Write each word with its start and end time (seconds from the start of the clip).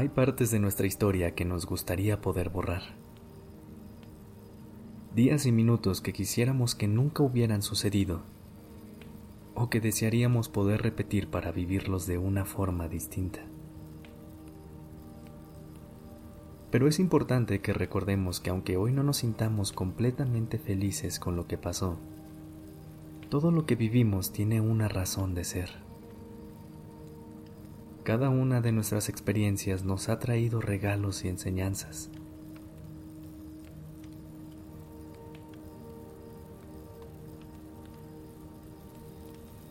Hay 0.00 0.08
partes 0.08 0.50
de 0.50 0.58
nuestra 0.58 0.86
historia 0.86 1.34
que 1.34 1.44
nos 1.44 1.66
gustaría 1.66 2.22
poder 2.22 2.48
borrar. 2.48 2.80
Días 5.14 5.44
y 5.44 5.52
minutos 5.52 6.00
que 6.00 6.14
quisiéramos 6.14 6.74
que 6.74 6.88
nunca 6.88 7.22
hubieran 7.22 7.60
sucedido 7.60 8.22
o 9.54 9.68
que 9.68 9.78
desearíamos 9.78 10.48
poder 10.48 10.80
repetir 10.80 11.28
para 11.28 11.52
vivirlos 11.52 12.06
de 12.06 12.16
una 12.16 12.46
forma 12.46 12.88
distinta. 12.88 13.40
Pero 16.70 16.88
es 16.88 16.98
importante 16.98 17.60
que 17.60 17.74
recordemos 17.74 18.40
que 18.40 18.48
aunque 18.48 18.78
hoy 18.78 18.92
no 18.92 19.02
nos 19.02 19.18
sintamos 19.18 19.70
completamente 19.70 20.56
felices 20.56 21.20
con 21.20 21.36
lo 21.36 21.46
que 21.46 21.58
pasó, 21.58 21.98
todo 23.28 23.50
lo 23.50 23.66
que 23.66 23.76
vivimos 23.76 24.32
tiene 24.32 24.62
una 24.62 24.88
razón 24.88 25.34
de 25.34 25.44
ser. 25.44 25.89
Cada 28.10 28.28
una 28.28 28.60
de 28.60 28.72
nuestras 28.72 29.08
experiencias 29.08 29.84
nos 29.84 30.08
ha 30.08 30.18
traído 30.18 30.60
regalos 30.60 31.24
y 31.24 31.28
enseñanzas. 31.28 32.10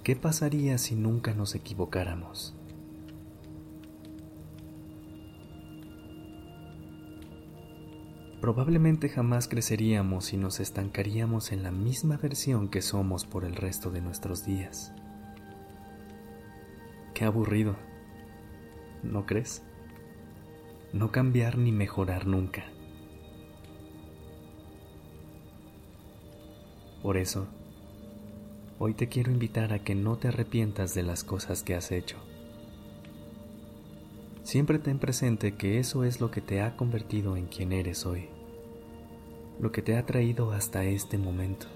¿Qué 0.06 0.16
pasaría 0.16 0.78
si 0.78 0.96
nunca 0.96 1.34
nos 1.34 1.54
equivocáramos? 1.54 2.56
Probablemente 8.40 9.10
jamás 9.10 9.50
creceríamos 9.50 10.32
y 10.32 10.38
nos 10.38 10.62
estancaríamos 10.62 11.52
en 11.52 11.62
la 11.62 11.72
misma 11.72 12.16
versión 12.16 12.70
que 12.70 12.82
somos 12.82 13.26
por 13.26 13.44
el 13.44 13.58
resto 13.58 13.92
de 13.92 14.00
nuestros 14.00 14.46
días. 14.46 14.94
Qué 17.14 17.26
aburrido. 17.26 17.89
¿No 19.04 19.26
crees? 19.26 19.64
No 20.94 21.12
cambiar 21.12 21.58
ni 21.58 21.72
mejorar 21.72 22.26
nunca. 22.26 22.66
Por 27.02 27.18
eso, 27.18 27.48
hoy 28.78 28.94
te 28.94 29.08
quiero 29.08 29.32
invitar 29.32 29.72
a 29.72 29.80
que 29.80 29.96
no 29.96 30.18
te 30.18 30.28
arrepientas 30.28 30.94
de 30.94 31.04
las 31.04 31.24
cosas 31.24 31.64
que 31.64 31.76
has 31.76 31.92
hecho. 31.92 32.18
Siempre 34.44 34.80
ten 34.80 35.00
presente 35.00 35.56
que 35.56 35.80
eso 35.80 36.04
es 36.04 36.20
lo 36.20 36.32
que 36.32 36.42
te 36.42 36.62
ha 36.62 36.76
convertido 36.76 37.38
en 37.38 37.46
quien 37.46 37.72
eres 37.72 38.06
hoy, 38.06 38.30
lo 39.60 39.72
que 39.72 39.82
te 39.82 39.96
ha 39.96 40.06
traído 40.06 40.52
hasta 40.52 40.84
este 40.84 41.18
momento. 41.18 41.68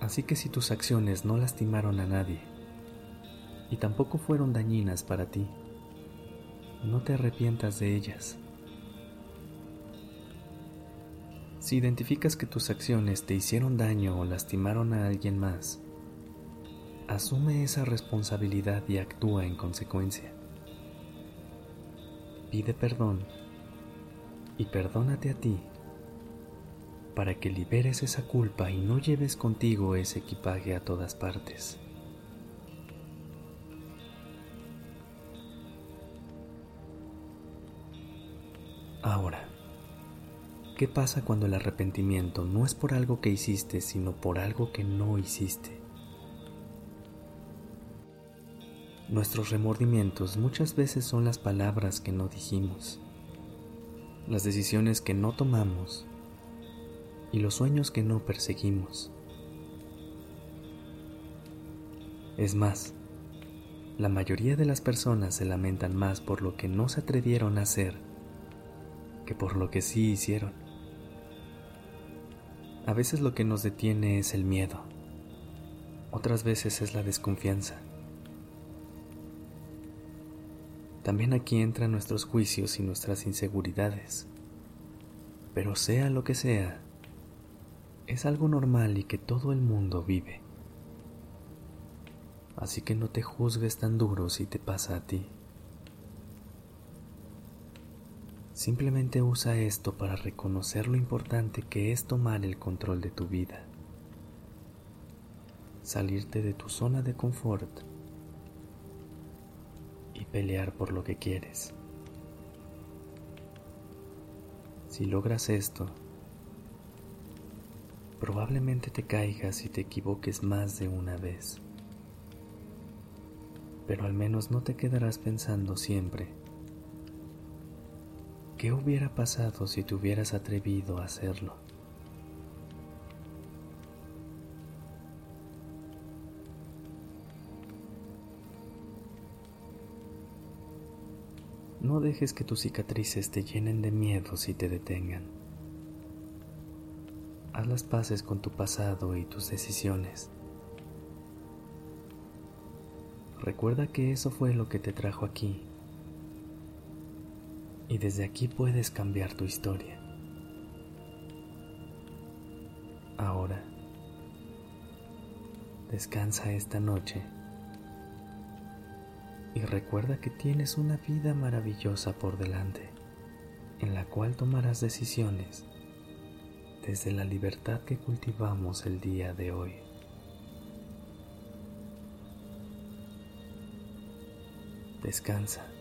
Así 0.00 0.22
que 0.22 0.36
si 0.36 0.48
tus 0.48 0.70
acciones 0.70 1.24
no 1.24 1.36
lastimaron 1.38 1.98
a 2.00 2.06
nadie, 2.06 2.40
y 3.70 3.76
tampoco 3.76 4.18
fueron 4.18 4.52
dañinas 4.52 5.02
para 5.02 5.26
ti. 5.26 5.46
No 6.84 7.02
te 7.02 7.14
arrepientas 7.14 7.78
de 7.80 7.94
ellas. 7.94 8.38
Si 11.58 11.76
identificas 11.76 12.36
que 12.36 12.46
tus 12.46 12.70
acciones 12.70 13.26
te 13.26 13.34
hicieron 13.34 13.76
daño 13.76 14.20
o 14.20 14.24
lastimaron 14.24 14.92
a 14.92 15.08
alguien 15.08 15.38
más, 15.38 15.80
asume 17.08 17.64
esa 17.64 17.84
responsabilidad 17.84 18.84
y 18.88 18.98
actúa 18.98 19.44
en 19.44 19.56
consecuencia. 19.56 20.32
Pide 22.50 22.72
perdón 22.72 23.26
y 24.58 24.66
perdónate 24.66 25.30
a 25.30 25.34
ti 25.34 25.58
para 27.16 27.34
que 27.34 27.50
liberes 27.50 28.02
esa 28.02 28.22
culpa 28.22 28.70
y 28.70 28.78
no 28.78 28.98
lleves 28.98 29.36
contigo 29.36 29.96
ese 29.96 30.20
equipaje 30.20 30.76
a 30.76 30.84
todas 30.84 31.14
partes. 31.14 31.80
Ahora, 39.06 39.46
¿qué 40.76 40.88
pasa 40.88 41.24
cuando 41.24 41.46
el 41.46 41.54
arrepentimiento 41.54 42.44
no 42.44 42.66
es 42.66 42.74
por 42.74 42.92
algo 42.92 43.20
que 43.20 43.30
hiciste, 43.30 43.80
sino 43.80 44.10
por 44.10 44.40
algo 44.40 44.72
que 44.72 44.82
no 44.82 45.16
hiciste? 45.16 45.78
Nuestros 49.08 49.50
remordimientos 49.50 50.36
muchas 50.38 50.74
veces 50.74 51.04
son 51.04 51.24
las 51.24 51.38
palabras 51.38 52.00
que 52.00 52.10
no 52.10 52.26
dijimos, 52.26 53.00
las 54.26 54.42
decisiones 54.42 55.00
que 55.00 55.14
no 55.14 55.36
tomamos 55.36 56.04
y 57.30 57.38
los 57.38 57.54
sueños 57.54 57.92
que 57.92 58.02
no 58.02 58.26
perseguimos. 58.26 59.12
Es 62.36 62.56
más, 62.56 62.92
la 63.98 64.08
mayoría 64.08 64.56
de 64.56 64.64
las 64.64 64.80
personas 64.80 65.36
se 65.36 65.44
lamentan 65.44 65.94
más 65.94 66.20
por 66.20 66.42
lo 66.42 66.56
que 66.56 66.66
no 66.66 66.88
se 66.88 67.02
atrevieron 67.02 67.58
a 67.58 67.62
hacer 67.62 68.05
que 69.26 69.34
por 69.34 69.56
lo 69.56 69.70
que 69.70 69.82
sí 69.82 70.12
hicieron. 70.12 70.54
A 72.86 72.94
veces 72.94 73.20
lo 73.20 73.34
que 73.34 73.44
nos 73.44 73.62
detiene 73.62 74.18
es 74.18 74.32
el 74.32 74.44
miedo, 74.44 74.84
otras 76.10 76.44
veces 76.44 76.80
es 76.80 76.94
la 76.94 77.02
desconfianza. 77.02 77.80
También 81.02 81.34
aquí 81.34 81.60
entran 81.60 81.92
nuestros 81.92 82.24
juicios 82.24 82.80
y 82.80 82.82
nuestras 82.82 83.26
inseguridades. 83.26 84.26
Pero 85.54 85.76
sea 85.76 86.10
lo 86.10 86.24
que 86.24 86.34
sea, 86.34 86.80
es 88.06 88.26
algo 88.26 88.48
normal 88.48 88.98
y 88.98 89.04
que 89.04 89.18
todo 89.18 89.52
el 89.52 89.60
mundo 89.60 90.02
vive. 90.02 90.40
Así 92.56 92.80
que 92.80 92.94
no 92.94 93.08
te 93.08 93.22
juzgues 93.22 93.78
tan 93.78 93.98
duro 93.98 94.30
si 94.30 94.46
te 94.46 94.58
pasa 94.58 94.96
a 94.96 95.06
ti. 95.06 95.26
Simplemente 98.56 99.20
usa 99.20 99.54
esto 99.58 99.98
para 99.98 100.16
reconocer 100.16 100.88
lo 100.88 100.96
importante 100.96 101.60
que 101.60 101.92
es 101.92 102.06
tomar 102.06 102.42
el 102.42 102.58
control 102.58 103.02
de 103.02 103.10
tu 103.10 103.28
vida, 103.28 103.66
salirte 105.82 106.40
de 106.40 106.54
tu 106.54 106.70
zona 106.70 107.02
de 107.02 107.12
confort 107.12 107.68
y 110.14 110.24
pelear 110.24 110.72
por 110.72 110.90
lo 110.90 111.04
que 111.04 111.16
quieres. 111.16 111.74
Si 114.88 115.04
logras 115.04 115.50
esto, 115.50 115.90
probablemente 118.18 118.90
te 118.90 119.02
caigas 119.02 119.66
y 119.66 119.68
te 119.68 119.82
equivoques 119.82 120.42
más 120.42 120.78
de 120.78 120.88
una 120.88 121.18
vez, 121.18 121.60
pero 123.86 124.06
al 124.06 124.14
menos 124.14 124.50
no 124.50 124.62
te 124.62 124.76
quedarás 124.76 125.18
pensando 125.18 125.76
siempre 125.76 126.45
¿Qué 128.58 128.72
hubiera 128.72 129.14
pasado 129.14 129.66
si 129.66 129.82
te 129.82 129.94
hubieras 129.94 130.32
atrevido 130.32 130.96
a 130.96 131.04
hacerlo? 131.04 131.56
No 141.82 142.00
dejes 142.00 142.32
que 142.32 142.44
tus 142.44 142.60
cicatrices 142.60 143.30
te 143.30 143.44
llenen 143.44 143.82
de 143.82 143.90
miedos 143.90 144.48
y 144.48 144.54
te 144.54 144.70
detengan. 144.70 145.24
Haz 147.52 147.66
las 147.66 147.82
paces 147.82 148.22
con 148.22 148.40
tu 148.40 148.50
pasado 148.50 149.16
y 149.16 149.26
tus 149.26 149.50
decisiones. 149.50 150.30
Recuerda 153.38 153.86
que 153.86 154.12
eso 154.12 154.30
fue 154.30 154.54
lo 154.54 154.70
que 154.70 154.78
te 154.78 154.94
trajo 154.94 155.26
aquí 155.26 155.65
y 157.88 157.98
desde 157.98 158.24
aquí 158.24 158.48
puedes 158.48 158.90
cambiar 158.90 159.34
tu 159.34 159.44
historia. 159.44 160.00
Ahora, 163.16 163.62
descansa 165.90 166.52
esta 166.52 166.80
noche 166.80 167.22
y 169.54 169.60
recuerda 169.60 170.20
que 170.20 170.30
tienes 170.30 170.76
una 170.76 170.98
vida 170.98 171.32
maravillosa 171.32 172.12
por 172.18 172.36
delante 172.36 172.90
en 173.80 173.94
la 173.94 174.04
cual 174.04 174.36
tomarás 174.36 174.80
decisiones 174.80 175.64
desde 176.86 177.12
la 177.12 177.24
libertad 177.24 177.80
que 177.82 177.98
cultivamos 177.98 178.86
el 178.86 179.00
día 179.00 179.34
de 179.34 179.52
hoy. 179.52 179.74
Descansa. 185.02 185.75